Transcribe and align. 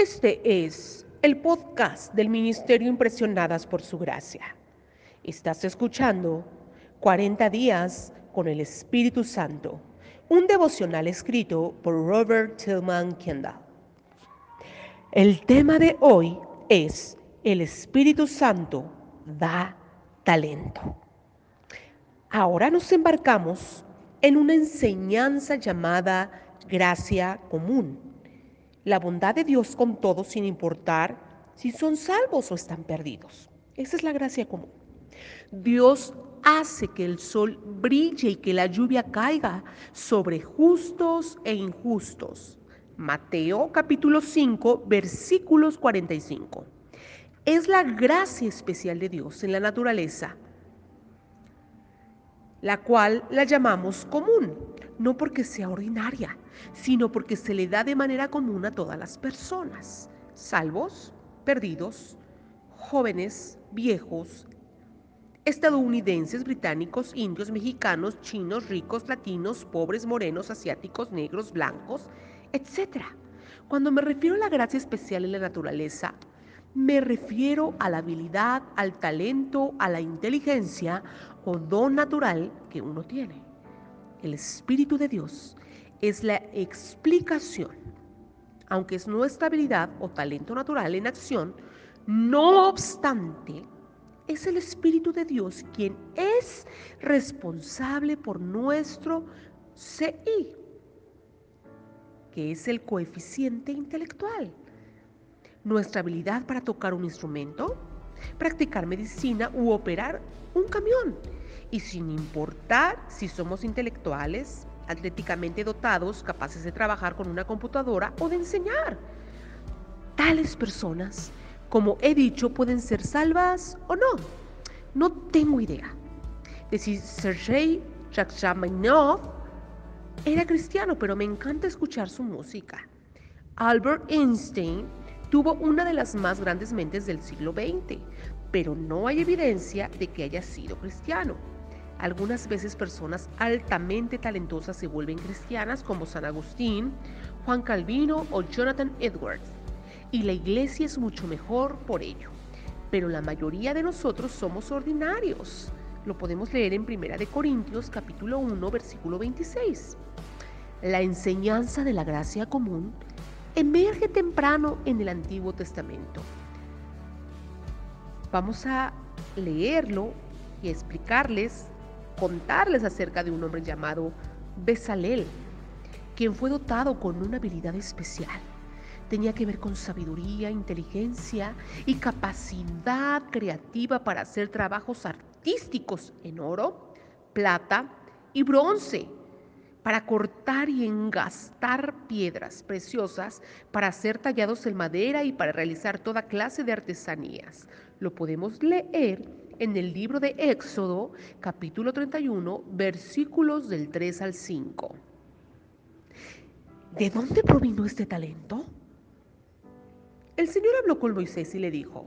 Este 0.00 0.40
es 0.64 1.04
el 1.20 1.36
podcast 1.42 2.14
del 2.14 2.30
Ministerio 2.30 2.88
Impresionadas 2.88 3.66
por 3.66 3.82
Su 3.82 3.98
Gracia. 3.98 4.56
Estás 5.24 5.62
escuchando 5.62 6.42
40 7.00 7.50
días 7.50 8.10
con 8.32 8.48
el 8.48 8.62
Espíritu 8.62 9.22
Santo, 9.24 9.78
un 10.30 10.46
devocional 10.46 11.06
escrito 11.06 11.74
por 11.82 11.92
Robert 11.92 12.56
Tillman 12.56 13.14
Kendall. 13.16 13.56
El 15.12 15.44
tema 15.44 15.78
de 15.78 15.94
hoy 16.00 16.38
es 16.70 17.18
El 17.44 17.60
Espíritu 17.60 18.26
Santo 18.26 18.90
da 19.26 19.76
talento. 20.24 20.96
Ahora 22.30 22.70
nos 22.70 22.90
embarcamos 22.90 23.84
en 24.22 24.38
una 24.38 24.54
enseñanza 24.54 25.56
llamada 25.56 26.30
gracia 26.66 27.38
común. 27.50 28.09
La 28.84 28.98
bondad 28.98 29.34
de 29.34 29.44
Dios 29.44 29.76
con 29.76 30.00
todos 30.00 30.28
sin 30.28 30.44
importar 30.44 31.18
si 31.54 31.70
son 31.70 31.96
salvos 31.96 32.50
o 32.50 32.54
están 32.54 32.84
perdidos. 32.84 33.50
Esa 33.76 33.96
es 33.96 34.02
la 34.02 34.12
gracia 34.12 34.46
común. 34.46 34.70
Dios 35.50 36.14
hace 36.42 36.88
que 36.88 37.04
el 37.04 37.18
sol 37.18 37.58
brille 37.62 38.30
y 38.30 38.36
que 38.36 38.54
la 38.54 38.66
lluvia 38.66 39.02
caiga 39.02 39.64
sobre 39.92 40.40
justos 40.40 41.38
e 41.44 41.54
injustos. 41.54 42.58
Mateo 42.96 43.72
capítulo 43.72 44.20
5 44.20 44.84
versículos 44.86 45.78
45. 45.78 46.66
Es 47.44 47.68
la 47.68 47.82
gracia 47.82 48.48
especial 48.48 48.98
de 48.98 49.08
Dios 49.08 49.42
en 49.42 49.52
la 49.52 49.60
naturaleza, 49.60 50.36
la 52.60 52.82
cual 52.82 53.24
la 53.30 53.44
llamamos 53.44 54.04
común, 54.04 54.54
no 55.00 55.16
porque 55.16 55.44
sea 55.44 55.70
ordinaria, 55.70 56.36
sino 56.74 57.10
porque 57.10 57.34
se 57.34 57.54
le 57.54 57.66
da 57.66 57.82
de 57.82 57.96
manera 57.96 58.28
común 58.28 58.66
a 58.66 58.70
todas 58.70 58.98
las 58.98 59.16
personas, 59.16 60.10
salvos, 60.34 61.14
perdidos, 61.46 62.18
jóvenes, 62.76 63.58
viejos, 63.72 64.46
estadounidenses, 65.46 66.44
británicos, 66.44 67.12
indios, 67.14 67.50
mexicanos, 67.50 68.20
chinos, 68.20 68.68
ricos, 68.68 69.08
latinos, 69.08 69.64
pobres, 69.64 70.04
morenos, 70.04 70.50
asiáticos, 70.50 71.10
negros, 71.12 71.50
blancos, 71.50 72.10
etc. 72.52 73.02
Cuando 73.68 73.90
me 73.90 74.02
refiero 74.02 74.36
a 74.36 74.40
la 74.40 74.50
gracia 74.50 74.76
especial 74.76 75.24
en 75.24 75.32
la 75.32 75.38
naturaleza, 75.38 76.12
me 76.74 77.00
refiero 77.00 77.74
a 77.78 77.88
la 77.88 77.98
habilidad, 77.98 78.64
al 78.76 78.92
talento, 79.00 79.72
a 79.78 79.88
la 79.88 80.02
inteligencia 80.02 81.02
o 81.46 81.56
don 81.56 81.94
natural 81.94 82.52
que 82.68 82.82
uno 82.82 83.02
tiene. 83.02 83.49
El 84.22 84.34
Espíritu 84.34 84.98
de 84.98 85.08
Dios 85.08 85.56
es 86.02 86.22
la 86.22 86.36
explicación, 86.52 87.70
aunque 88.68 88.96
es 88.96 89.06
nuestra 89.06 89.46
habilidad 89.46 89.90
o 89.98 90.10
talento 90.10 90.54
natural 90.54 90.94
en 90.94 91.06
acción, 91.06 91.54
no 92.06 92.68
obstante, 92.68 93.64
es 94.26 94.46
el 94.46 94.58
Espíritu 94.58 95.12
de 95.12 95.24
Dios 95.24 95.64
quien 95.72 95.96
es 96.14 96.66
responsable 97.00 98.16
por 98.16 98.40
nuestro 98.40 99.24
CI, 99.74 100.54
que 102.30 102.52
es 102.52 102.68
el 102.68 102.82
coeficiente 102.82 103.72
intelectual. 103.72 104.52
Nuestra 105.64 106.00
habilidad 106.00 106.46
para 106.46 106.60
tocar 106.60 106.94
un 106.94 107.04
instrumento, 107.04 107.76
practicar 108.38 108.86
medicina 108.86 109.50
u 109.54 109.70
operar 109.70 110.20
un 110.54 110.64
camión. 110.64 111.16
Y 111.70 111.80
sin 111.80 112.10
importar 112.10 112.98
si 113.08 113.28
somos 113.28 113.64
intelectuales, 113.64 114.66
atléticamente 114.88 115.64
dotados, 115.64 116.22
capaces 116.22 116.64
de 116.64 116.72
trabajar 116.72 117.14
con 117.14 117.28
una 117.28 117.44
computadora 117.44 118.12
o 118.20 118.28
de 118.28 118.36
enseñar. 118.36 118.98
Tales 120.16 120.56
personas 120.56 121.32
como 121.70 121.96
he 122.00 122.14
dicho, 122.16 122.50
pueden 122.50 122.80
ser 122.80 123.00
salvas 123.00 123.78
o 123.86 123.94
no. 123.94 124.16
No 124.92 125.10
tengo 125.12 125.60
idea 125.60 125.94
de 126.70 126.78
si 126.78 126.96
Sergei 126.96 127.80
Rachmaninoff 128.12 129.20
era 130.24 130.44
cristiano, 130.44 130.98
pero 130.98 131.14
me 131.14 131.24
encanta 131.24 131.68
escuchar 131.68 132.10
su 132.10 132.24
música. 132.24 132.86
Albert 133.54 134.10
Einstein 134.10 134.84
tuvo 135.30 135.54
una 135.54 135.84
de 135.84 135.94
las 135.94 136.16
más 136.16 136.40
grandes 136.40 136.72
mentes 136.72 137.06
del 137.06 137.22
siglo 137.22 137.52
XX, 137.52 138.00
pero 138.50 138.74
no 138.74 139.06
hay 139.06 139.20
evidencia 139.20 139.90
de 139.98 140.08
que 140.08 140.24
haya 140.24 140.42
sido 140.42 140.76
cristiano. 140.76 141.36
Algunas 141.98 142.48
veces 142.48 142.74
personas 142.76 143.28
altamente 143.38 144.18
talentosas 144.18 144.76
se 144.76 144.86
vuelven 144.86 145.18
cristianas 145.18 145.82
como 145.82 146.06
San 146.06 146.24
Agustín, 146.24 146.92
Juan 147.44 147.62
Calvino 147.62 148.26
o 148.30 148.42
Jonathan 148.42 148.90
Edwards 149.00 149.50
y 150.12 150.22
la 150.22 150.32
iglesia 150.32 150.86
es 150.86 150.98
mucho 150.98 151.26
mejor 151.26 151.76
por 151.80 152.02
ello. 152.02 152.30
Pero 152.90 153.08
la 153.08 153.20
mayoría 153.20 153.74
de 153.74 153.82
nosotros 153.82 154.32
somos 154.32 154.72
ordinarios. 154.72 155.70
Lo 156.06 156.16
podemos 156.16 156.52
leer 156.52 156.72
en 156.72 156.86
Primera 156.86 157.16
de 157.16 157.26
Corintios 157.26 157.90
capítulo 157.90 158.38
1 158.38 158.70
versículo 158.70 159.18
26. 159.18 159.96
La 160.82 161.02
enseñanza 161.02 161.84
de 161.84 161.92
la 161.92 162.04
gracia 162.04 162.46
común 162.46 162.92
emerge 163.54 164.08
temprano 164.08 164.78
en 164.86 165.00
el 165.00 165.10
Antiguo 165.10 165.52
Testamento. 165.52 166.22
Vamos 168.32 168.64
a 168.64 168.92
leerlo 169.34 170.12
y 170.62 170.68
explicarles, 170.68 171.66
contarles 172.18 172.84
acerca 172.84 173.24
de 173.24 173.30
un 173.32 173.42
hombre 173.42 173.62
llamado 173.62 174.12
Besalel, 174.56 175.26
quien 176.14 176.34
fue 176.34 176.48
dotado 176.50 177.00
con 177.00 177.20
una 177.20 177.38
habilidad 177.38 177.74
especial. 177.74 178.38
Tenía 179.08 179.32
que 179.32 179.46
ver 179.46 179.58
con 179.58 179.74
sabiduría, 179.74 180.48
inteligencia 180.48 181.54
y 181.86 181.94
capacidad 181.96 183.22
creativa 183.30 184.04
para 184.04 184.20
hacer 184.20 184.48
trabajos 184.48 185.04
artísticos 185.06 186.12
en 186.22 186.38
oro, 186.38 186.94
plata 187.32 187.90
y 188.32 188.44
bronce, 188.44 189.08
para 189.82 190.04
cortar 190.04 190.68
y 190.68 190.84
engastar 190.84 191.94
piedras 192.06 192.62
preciosas, 192.62 193.42
para 193.70 193.90
ser 193.92 194.18
tallados 194.18 194.66
en 194.66 194.76
madera 194.76 195.24
y 195.24 195.32
para 195.32 195.52
realizar 195.52 195.98
toda 195.98 196.22
clase 196.22 196.64
de 196.64 196.72
artesanías. 196.72 197.66
Lo 197.98 198.14
podemos 198.14 198.62
leer 198.62 199.28
en 199.58 199.76
el 199.76 199.92
libro 199.92 200.20
de 200.20 200.34
Éxodo, 200.38 201.12
capítulo 201.40 201.92
31, 201.92 202.64
versículos 202.72 203.68
del 203.68 203.90
3 203.90 204.22
al 204.22 204.34
5. 204.34 204.94
¿De 206.96 207.10
dónde 207.10 207.42
provino 207.42 207.84
este 207.84 208.06
talento? 208.06 208.64
El 210.36 210.48
Señor 210.48 210.72
habló 210.80 210.98
con 210.98 211.12
Moisés 211.12 211.54
y 211.54 211.58
le 211.58 211.70
dijo, 211.70 212.06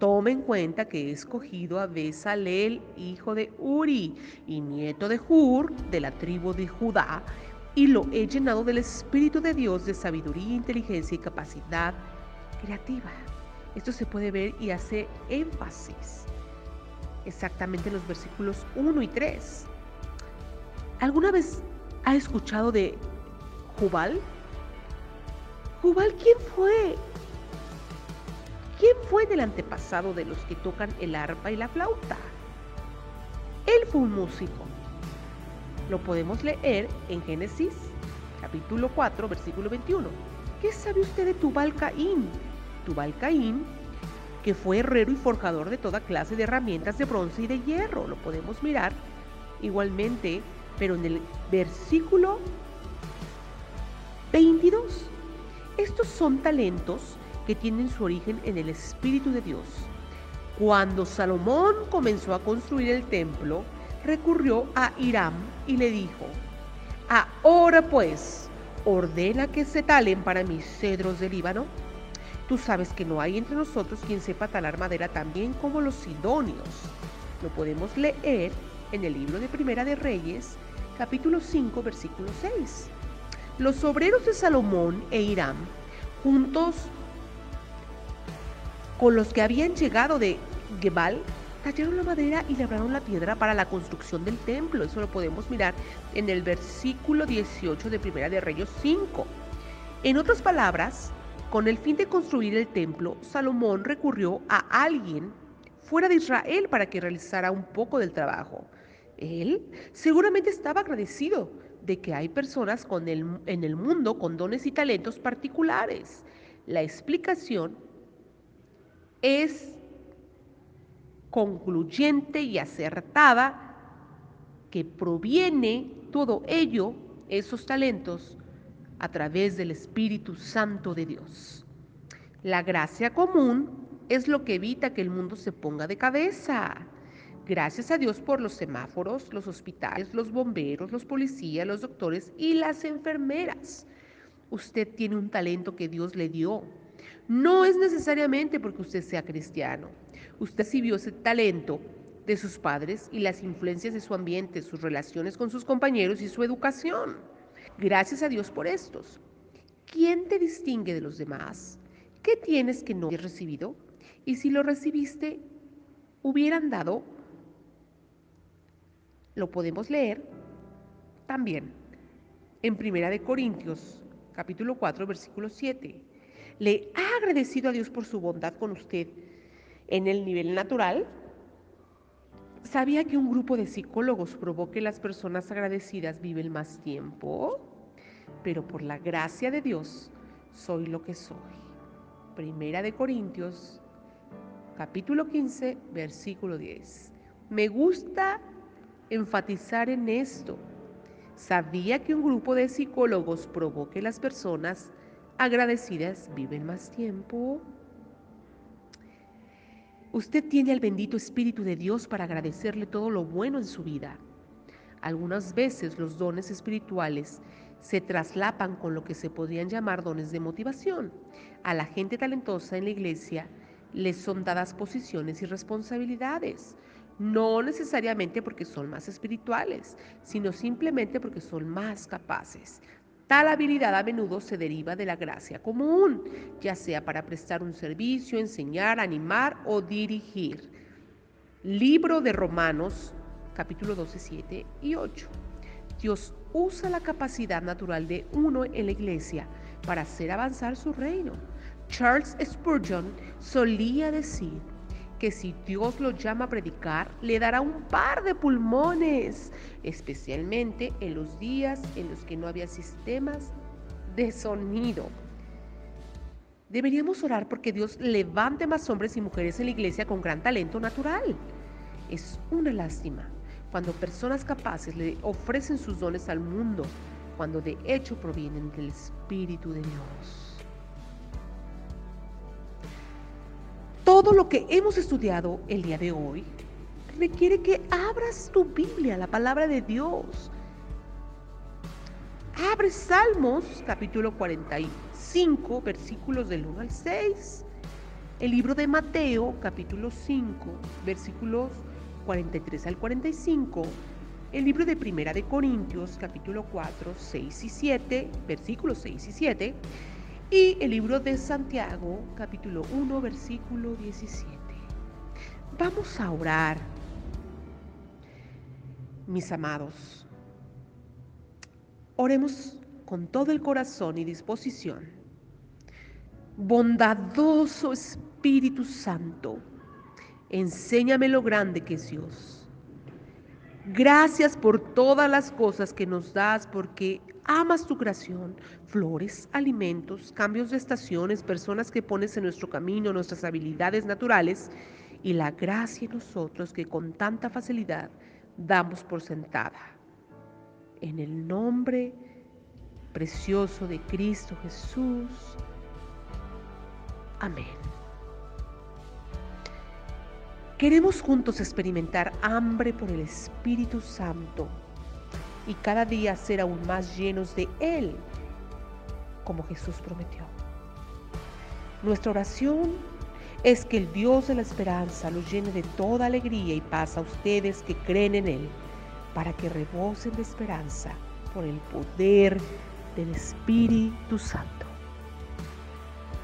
Tome 0.00 0.30
en 0.30 0.40
cuenta 0.40 0.86
que 0.86 1.08
he 1.08 1.10
escogido 1.10 1.78
a 1.78 1.86
Besalel, 1.86 2.80
hijo 2.96 3.34
de 3.34 3.52
Uri 3.58 4.14
y 4.46 4.62
nieto 4.62 5.10
de 5.10 5.20
Hur, 5.28 5.76
de 5.90 6.00
la 6.00 6.10
tribu 6.10 6.54
de 6.54 6.66
Judá, 6.66 7.22
y 7.74 7.86
lo 7.86 8.06
he 8.10 8.26
llenado 8.26 8.64
del 8.64 8.78
Espíritu 8.78 9.42
de 9.42 9.52
Dios 9.52 9.84
de 9.84 9.92
sabiduría, 9.92 10.54
inteligencia 10.54 11.14
y 11.14 11.18
capacidad 11.18 11.92
creativa. 12.64 13.10
Esto 13.74 13.92
se 13.92 14.06
puede 14.06 14.30
ver 14.30 14.54
y 14.58 14.70
hace 14.70 15.06
énfasis 15.28 16.24
exactamente 17.26 17.90
en 17.90 17.96
los 17.96 18.08
versículos 18.08 18.64
1 18.76 19.02
y 19.02 19.08
3. 19.08 19.66
¿Alguna 21.00 21.30
vez 21.30 21.62
ha 22.04 22.16
escuchado 22.16 22.72
de 22.72 22.94
Jubal? 23.78 24.18
¿Jubal 25.82 26.14
quién 26.14 26.38
fue? 26.56 26.96
¿Quién 28.80 28.96
fue 29.10 29.26
del 29.26 29.40
antepasado 29.40 30.14
de 30.14 30.24
los 30.24 30.38
que 30.46 30.54
tocan 30.54 30.88
el 31.00 31.14
arpa 31.14 31.52
y 31.52 31.56
la 31.56 31.68
flauta? 31.68 32.16
Él 33.66 33.86
fue 33.86 34.00
un 34.00 34.14
músico. 34.14 34.64
Lo 35.90 35.98
podemos 35.98 36.42
leer 36.42 36.88
en 37.10 37.22
Génesis 37.24 37.74
capítulo 38.40 38.88
4, 38.94 39.28
versículo 39.28 39.68
21. 39.68 40.08
¿Qué 40.62 40.72
sabe 40.72 41.02
usted 41.02 41.26
de 41.26 41.34
Tubal 41.34 41.74
Caín? 41.74 42.30
Tubal 42.86 43.14
Caín, 43.18 43.66
que 44.42 44.54
fue 44.54 44.78
herrero 44.78 45.12
y 45.12 45.16
forjador 45.16 45.68
de 45.68 45.76
toda 45.76 46.00
clase 46.00 46.34
de 46.34 46.44
herramientas 46.44 46.96
de 46.96 47.04
bronce 47.04 47.42
y 47.42 47.46
de 47.48 47.60
hierro. 47.60 48.08
Lo 48.08 48.16
podemos 48.16 48.62
mirar 48.62 48.94
igualmente, 49.60 50.40
pero 50.78 50.94
en 50.94 51.04
el 51.04 51.20
versículo 51.52 52.38
22. 54.32 55.04
Estos 55.76 56.08
son 56.08 56.38
talentos 56.38 57.18
que 57.50 57.56
tienen 57.56 57.90
su 57.90 58.04
origen 58.04 58.40
en 58.44 58.58
el 58.58 58.68
Espíritu 58.68 59.32
de 59.32 59.40
Dios. 59.40 59.64
Cuando 60.56 61.04
Salomón 61.04 61.74
comenzó 61.90 62.32
a 62.32 62.38
construir 62.38 62.90
el 62.90 63.02
templo, 63.06 63.64
recurrió 64.04 64.66
a 64.76 64.92
Hiram 64.96 65.34
y 65.66 65.76
le 65.76 65.90
dijo, 65.90 66.26
ahora 67.42 67.82
pues, 67.82 68.48
ordena 68.84 69.48
que 69.48 69.64
se 69.64 69.82
talen 69.82 70.22
para 70.22 70.44
mis 70.44 70.64
cedros 70.64 71.18
de 71.18 71.28
Líbano. 71.28 71.64
Tú 72.48 72.56
sabes 72.56 72.92
que 72.92 73.04
no 73.04 73.20
hay 73.20 73.36
entre 73.36 73.56
nosotros 73.56 73.98
quien 74.06 74.20
sepa 74.20 74.46
talar 74.46 74.78
madera 74.78 75.08
tan 75.08 75.32
bien 75.32 75.52
como 75.54 75.80
los 75.80 75.96
sidonios. 75.96 76.68
Lo 77.42 77.48
podemos 77.48 77.96
leer 77.96 78.52
en 78.92 79.04
el 79.04 79.14
libro 79.14 79.40
de 79.40 79.48
Primera 79.48 79.84
de 79.84 79.96
Reyes, 79.96 80.54
capítulo 80.96 81.40
5, 81.40 81.82
versículo 81.82 82.28
6. 82.42 82.86
Los 83.58 83.82
obreros 83.82 84.24
de 84.24 84.34
Salomón 84.34 85.02
e 85.10 85.20
Hiram 85.20 85.56
juntos 86.22 86.76
con 89.00 89.16
los 89.16 89.32
que 89.32 89.40
habían 89.40 89.74
llegado 89.74 90.18
de 90.18 90.36
Gebal, 90.82 91.22
tallaron 91.64 91.96
la 91.96 92.02
madera 92.02 92.44
y 92.50 92.56
labraron 92.56 92.92
la 92.92 93.00
piedra 93.00 93.34
para 93.34 93.54
la 93.54 93.64
construcción 93.64 94.26
del 94.26 94.36
templo. 94.36 94.84
Eso 94.84 95.00
lo 95.00 95.10
podemos 95.10 95.48
mirar 95.48 95.72
en 96.14 96.28
el 96.28 96.42
versículo 96.42 97.24
18 97.24 97.88
de 97.88 97.98
Primera 97.98 98.28
de 98.28 98.42
Reyes 98.42 98.68
5. 98.82 99.26
En 100.02 100.18
otras 100.18 100.42
palabras, 100.42 101.12
con 101.48 101.66
el 101.66 101.78
fin 101.78 101.96
de 101.96 102.08
construir 102.08 102.54
el 102.54 102.66
templo, 102.66 103.16
Salomón 103.22 103.84
recurrió 103.84 104.42
a 104.50 104.58
alguien 104.84 105.32
fuera 105.80 106.06
de 106.06 106.16
Israel 106.16 106.68
para 106.68 106.84
que 106.84 107.00
realizara 107.00 107.50
un 107.50 107.64
poco 107.64 107.98
del 107.98 108.12
trabajo. 108.12 108.66
Él 109.16 109.62
seguramente 109.94 110.50
estaba 110.50 110.82
agradecido 110.82 111.50
de 111.80 111.98
que 112.00 112.12
hay 112.12 112.28
personas 112.28 112.84
con 112.84 113.08
el, 113.08 113.24
en 113.46 113.64
el 113.64 113.76
mundo 113.76 114.18
con 114.18 114.36
dones 114.36 114.66
y 114.66 114.72
talentos 114.72 115.18
particulares. 115.18 116.22
La 116.66 116.82
explicación 116.82 117.88
es 119.22 119.74
concluyente 121.30 122.42
y 122.42 122.58
acertada 122.58 123.76
que 124.70 124.84
proviene 124.84 125.90
todo 126.10 126.42
ello, 126.46 126.94
esos 127.28 127.66
talentos, 127.66 128.36
a 128.98 129.10
través 129.10 129.56
del 129.56 129.70
Espíritu 129.70 130.34
Santo 130.36 130.94
de 130.94 131.06
Dios. 131.06 131.64
La 132.42 132.62
gracia 132.62 133.12
común 133.12 133.88
es 134.08 134.28
lo 134.28 134.44
que 134.44 134.56
evita 134.56 134.92
que 134.92 135.00
el 135.00 135.10
mundo 135.10 135.36
se 135.36 135.52
ponga 135.52 135.86
de 135.86 135.96
cabeza. 135.96 136.86
Gracias 137.46 137.90
a 137.90 137.98
Dios 137.98 138.20
por 138.20 138.40
los 138.40 138.52
semáforos, 138.52 139.32
los 139.32 139.46
hospitales, 139.46 140.14
los 140.14 140.30
bomberos, 140.30 140.92
los 140.92 141.04
policías, 141.04 141.66
los 141.66 141.80
doctores 141.80 142.32
y 142.36 142.54
las 142.54 142.84
enfermeras. 142.84 143.86
Usted 144.50 144.88
tiene 144.94 145.16
un 145.16 145.30
talento 145.30 145.76
que 145.76 145.88
Dios 145.88 146.16
le 146.16 146.28
dio. 146.28 146.62
No 147.30 147.64
es 147.64 147.76
necesariamente 147.76 148.58
porque 148.58 148.82
usted 148.82 149.04
sea 149.04 149.24
cristiano. 149.24 149.88
Usted 150.40 150.66
vio 150.82 150.96
ese 150.96 151.12
talento 151.12 151.80
de 152.26 152.36
sus 152.36 152.58
padres 152.58 153.08
y 153.12 153.20
las 153.20 153.44
influencias 153.44 153.94
de 153.94 154.00
su 154.00 154.14
ambiente, 154.14 154.62
sus 154.62 154.82
relaciones 154.82 155.36
con 155.36 155.48
sus 155.48 155.64
compañeros 155.64 156.20
y 156.22 156.28
su 156.28 156.42
educación. 156.42 157.18
Gracias 157.78 158.24
a 158.24 158.28
Dios 158.28 158.50
por 158.50 158.66
estos. 158.66 159.20
¿Quién 159.86 160.26
te 160.26 160.40
distingue 160.40 160.92
de 160.92 161.02
los 161.02 161.18
demás? 161.18 161.78
¿Qué 162.24 162.34
tienes 162.34 162.82
que 162.82 162.94
no 162.94 163.10
has 163.10 163.22
recibido? 163.22 163.76
Y 164.24 164.34
si 164.34 164.50
lo 164.50 164.64
recibiste, 164.64 165.38
hubieran 166.24 166.68
dado, 166.68 167.04
lo 169.36 169.48
podemos 169.52 169.88
leer 169.88 170.20
también 171.28 171.70
en 172.64 172.74
Primera 172.74 173.08
de 173.08 173.22
Corintios, 173.22 174.02
capítulo 174.34 174.74
4, 174.74 175.06
versículo 175.06 175.48
7. 175.48 176.09
Le 176.60 176.92
ha 176.94 177.16
agradecido 177.16 177.70
a 177.70 177.72
Dios 177.72 177.90
por 177.90 178.04
su 178.04 178.20
bondad 178.20 178.54
con 178.54 178.70
usted 178.70 179.08
en 179.88 180.06
el 180.06 180.24
nivel 180.24 180.54
natural. 180.54 181.08
¿Sabía 182.62 183.02
que 183.02 183.16
un 183.16 183.28
grupo 183.28 183.56
de 183.56 183.66
psicólogos 183.66 184.36
probó 184.36 184.70
que 184.70 184.80
las 184.80 185.00
personas 185.00 185.50
agradecidas 185.50 186.20
viven 186.20 186.52
más 186.52 186.78
tiempo? 186.84 187.66
pero 188.42 188.66
por 188.66 188.82
la 188.82 188.98
gracia 188.98 189.50
de 189.50 189.60
Dios 189.60 190.10
soy 190.54 190.86
lo 190.86 191.02
que 191.02 191.14
soy. 191.14 191.36
Primera 192.36 192.82
de 192.82 192.92
Corintios, 192.92 193.80
capítulo 194.76 195.28
15, 195.28 195.76
versículo 195.92 196.56
10. 196.56 197.12
Me 197.50 197.68
gusta 197.68 198.40
enfatizar 199.10 199.90
en 199.90 200.08
esto. 200.08 200.56
¿Sabía 201.34 202.02
que 202.02 202.14
un 202.14 202.22
grupo 202.22 202.54
de 202.54 202.68
psicólogos 202.68 203.46
probó 203.46 203.90
que 203.90 204.02
las 204.02 204.20
personas 204.20 204.90
agradecidas 205.40 206.28
viven 206.34 206.66
más 206.66 206.90
tiempo? 206.90 207.62
Usted 210.12 210.44
tiene 210.46 210.70
al 210.70 210.80
bendito 210.80 211.16
Espíritu 211.16 211.64
de 211.64 211.76
Dios 211.76 212.06
para 212.06 212.24
agradecerle 212.24 212.84
todo 212.84 213.08
lo 213.08 213.24
bueno 213.24 213.56
en 213.56 213.64
su 213.64 213.82
vida. 213.82 214.18
Algunas 215.00 215.54
veces 215.54 215.98
los 215.98 216.18
dones 216.18 216.50
espirituales 216.50 217.40
se 217.80 218.02
traslapan 218.02 218.76
con 218.76 218.92
lo 218.92 219.02
que 219.02 219.14
se 219.14 219.30
podrían 219.30 219.70
llamar 219.70 220.02
dones 220.02 220.30
de 220.30 220.40
motivación. 220.40 221.10
A 221.62 221.72
la 221.72 221.86
gente 221.86 222.18
talentosa 222.18 222.76
en 222.76 222.84
la 222.84 222.90
iglesia 222.90 223.48
les 223.94 224.18
son 224.18 224.44
dadas 224.44 224.74
posiciones 224.74 225.40
y 225.40 225.46
responsabilidades, 225.46 226.76
no 227.18 227.62
necesariamente 227.62 228.42
porque 228.42 228.66
son 228.66 228.90
más 228.90 229.08
espirituales, 229.08 229.96
sino 230.22 230.52
simplemente 230.52 231.18
porque 231.18 231.40
son 231.40 231.66
más 231.66 232.06
capaces. 232.06 232.82
Tal 233.30 233.46
habilidad 233.46 233.94
a 233.94 234.02
menudo 234.02 234.40
se 234.40 234.58
deriva 234.58 234.96
de 234.96 235.06
la 235.06 235.14
gracia 235.14 235.62
común, 235.62 236.24
ya 236.60 236.74
sea 236.74 237.04
para 237.04 237.24
prestar 237.24 237.62
un 237.62 237.72
servicio, 237.72 238.40
enseñar, 238.40 238.98
animar 238.98 239.56
o 239.66 239.80
dirigir. 239.80 240.68
Libro 241.62 242.20
de 242.20 242.32
Romanos, 242.32 243.14
capítulo 243.54 243.94
12, 243.94 244.18
7 244.18 244.66
y 244.82 244.96
8. 244.96 245.28
Dios 246.02 246.34
usa 246.52 246.90
la 246.90 246.98
capacidad 246.98 247.62
natural 247.62 248.08
de 248.08 248.26
uno 248.32 248.64
en 248.64 248.86
la 248.86 248.92
iglesia 248.92 249.46
para 249.86 250.02
hacer 250.02 250.32
avanzar 250.32 250.74
su 250.74 250.92
reino. 250.92 251.34
Charles 251.86 252.36
Spurgeon 252.44 253.12
solía 253.38 254.10
decir 254.10 254.60
que 255.20 255.30
si 255.30 255.54
Dios 255.66 256.00
lo 256.00 256.10
llama 256.12 256.46
a 256.46 256.48
predicar, 256.48 257.10
le 257.20 257.38
dará 257.38 257.60
un 257.60 257.82
par 257.82 258.24
de 258.24 258.34
pulmones, 258.34 259.52
especialmente 259.82 260.92
en 261.00 261.14
los 261.14 261.38
días 261.38 261.80
en 261.94 262.08
los 262.08 262.24
que 262.24 262.38
no 262.38 262.48
había 262.48 262.66
sistemas 262.66 263.52
de 264.16 264.32
sonido. 264.32 265.06
Deberíamos 266.70 267.22
orar 267.22 267.48
porque 267.48 267.70
Dios 267.70 267.98
levante 268.00 268.66
más 268.66 268.88
hombres 268.88 269.16
y 269.16 269.20
mujeres 269.20 269.60
en 269.60 269.66
la 269.66 269.72
iglesia 269.72 270.06
con 270.06 270.22
gran 270.22 270.42
talento 270.42 270.80
natural. 270.80 271.36
Es 272.08 272.40
una 272.50 272.72
lástima 272.72 273.28
cuando 273.70 273.92
personas 273.92 274.44
capaces 274.44 274.96
le 274.96 275.18
ofrecen 275.22 275.78
sus 275.78 276.00
dones 276.00 276.28
al 276.28 276.40
mundo, 276.40 276.84
cuando 277.36 277.60
de 277.60 277.76
hecho 277.84 278.16
provienen 278.16 278.72
del 278.72 278.88
Espíritu 278.88 279.70
de 279.72 279.82
Dios. 279.82 280.49
Todo 284.22 284.34
lo 284.34 284.50
que 284.50 284.66
hemos 284.68 284.98
estudiado 284.98 285.62
el 285.66 285.80
día 285.80 285.96
de 285.96 286.12
hoy 286.12 286.44
requiere 287.18 287.62
que 287.62 287.80
abras 287.90 288.50
tu 288.52 288.66
Biblia, 288.66 289.16
la 289.16 289.26
palabra 289.26 289.66
de 289.66 289.80
Dios. 289.80 290.50
Abre 292.70 292.90
Salmos 292.90 293.64
capítulo 293.86 294.36
45, 294.36 295.80
versículos 295.80 296.50
del 296.50 296.66
1 296.66 296.80
al 296.80 296.90
6. 296.90 297.64
El 298.40 298.50
libro 298.50 298.74
de 298.74 298.86
Mateo 298.86 299.54
capítulo 299.58 300.10
5, 300.10 300.66
versículos 301.06 301.70
43 302.26 302.88
al 302.88 302.98
45, 302.98 303.84
el 304.52 304.64
libro 304.66 304.84
de 304.84 304.96
Primera 304.96 305.32
de 305.32 305.44
Corintios, 305.44 306.18
capítulo 306.20 306.66
4, 306.70 307.14
6 307.16 307.64
y 307.64 307.68
7, 307.70 308.30
versículos 308.46 308.98
6 308.98 309.28
y 309.28 309.32
7, 309.32 309.74
y 310.50 310.76
el 310.80 310.90
libro 310.90 311.20
de 311.20 311.36
Santiago, 311.38 312.24
capítulo 312.34 312.82
1, 312.92 313.20
versículo 313.20 313.94
17. 313.94 314.50
Vamos 315.78 316.18
a 316.20 316.32
orar, 316.32 316.78
mis 319.28 319.52
amados. 319.52 320.26
Oremos 322.16 322.76
con 323.06 323.28
todo 323.28 323.52
el 323.52 323.62
corazón 323.62 324.18
y 324.18 324.24
disposición. 324.24 325.08
Bondadoso 326.56 327.92
Espíritu 327.92 328.84
Santo, 328.84 329.58
Enséñame 330.50 331.28
lo 331.28 331.42
grande 331.42 331.80
que 331.82 331.94
es 331.94 332.10
Dios. 332.10 332.68
Gracias 333.86 334.56
por 334.56 334.94
todas 334.94 335.30
las 335.30 335.52
cosas 335.52 335.92
que 335.92 336.06
nos 336.06 336.34
das 336.34 336.66
porque 336.66 337.20
amas 337.50 337.84
tu 337.84 337.98
creación, 337.98 338.54
flores, 338.86 339.48
alimentos, 339.50 340.30
cambios 340.30 340.70
de 340.70 340.76
estaciones, 340.76 341.42
personas 341.42 341.90
que 341.90 342.00
pones 342.00 342.36
en 342.36 342.44
nuestro 342.44 342.70
camino, 342.70 343.12
nuestras 343.12 343.42
habilidades 343.42 344.04
naturales 344.04 344.70
y 345.24 345.32
la 345.32 345.50
gracia 345.50 346.06
en 346.06 346.12
nosotros 346.12 346.72
que 346.72 346.84
con 346.84 347.12
tanta 347.12 347.50
facilidad 347.50 348.08
damos 348.56 349.02
por 349.02 349.20
sentada. 349.20 349.80
En 351.00 351.18
el 351.18 351.48
nombre 351.48 352.14
precioso 353.12 353.88
de 353.88 354.00
Cristo 354.02 354.56
Jesús. 354.62 355.56
Amén. 357.40 357.66
Queremos 360.78 361.20
juntos 361.20 361.58
experimentar 361.58 362.30
hambre 362.42 362.92
por 362.92 363.10
el 363.10 363.18
Espíritu 363.18 364.00
Santo 364.00 364.68
y 365.66 365.74
cada 365.74 366.04
día 366.04 366.36
ser 366.36 366.60
aún 366.60 366.80
más 366.86 367.16
llenos 367.16 367.54
de 367.56 367.68
Él, 367.80 368.16
como 369.44 369.64
Jesús 369.64 369.96
prometió. 370.04 370.44
Nuestra 372.02 372.30
oración 372.30 372.92
es 373.62 373.84
que 373.84 373.98
el 373.98 374.12
Dios 374.12 374.48
de 374.48 374.54
la 374.54 374.62
esperanza 374.62 375.30
los 375.30 375.50
llene 375.50 375.70
de 375.72 375.82
toda 375.82 376.26
alegría 376.26 376.74
y 376.74 376.80
paz 376.80 377.18
a 377.18 377.20
ustedes 377.20 377.82
que 377.82 377.94
creen 377.94 378.34
en 378.34 378.48
Él, 378.48 378.68
para 379.34 379.52
que 379.52 379.68
rebosen 379.68 380.32
de 380.32 380.42
esperanza 380.42 381.12
por 381.52 381.64
el 381.64 381.76
poder 381.92 382.58
del 383.16 383.30
Espíritu 383.34 384.38
Santo. 384.38 384.86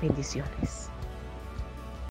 Bendiciones. 0.01 0.91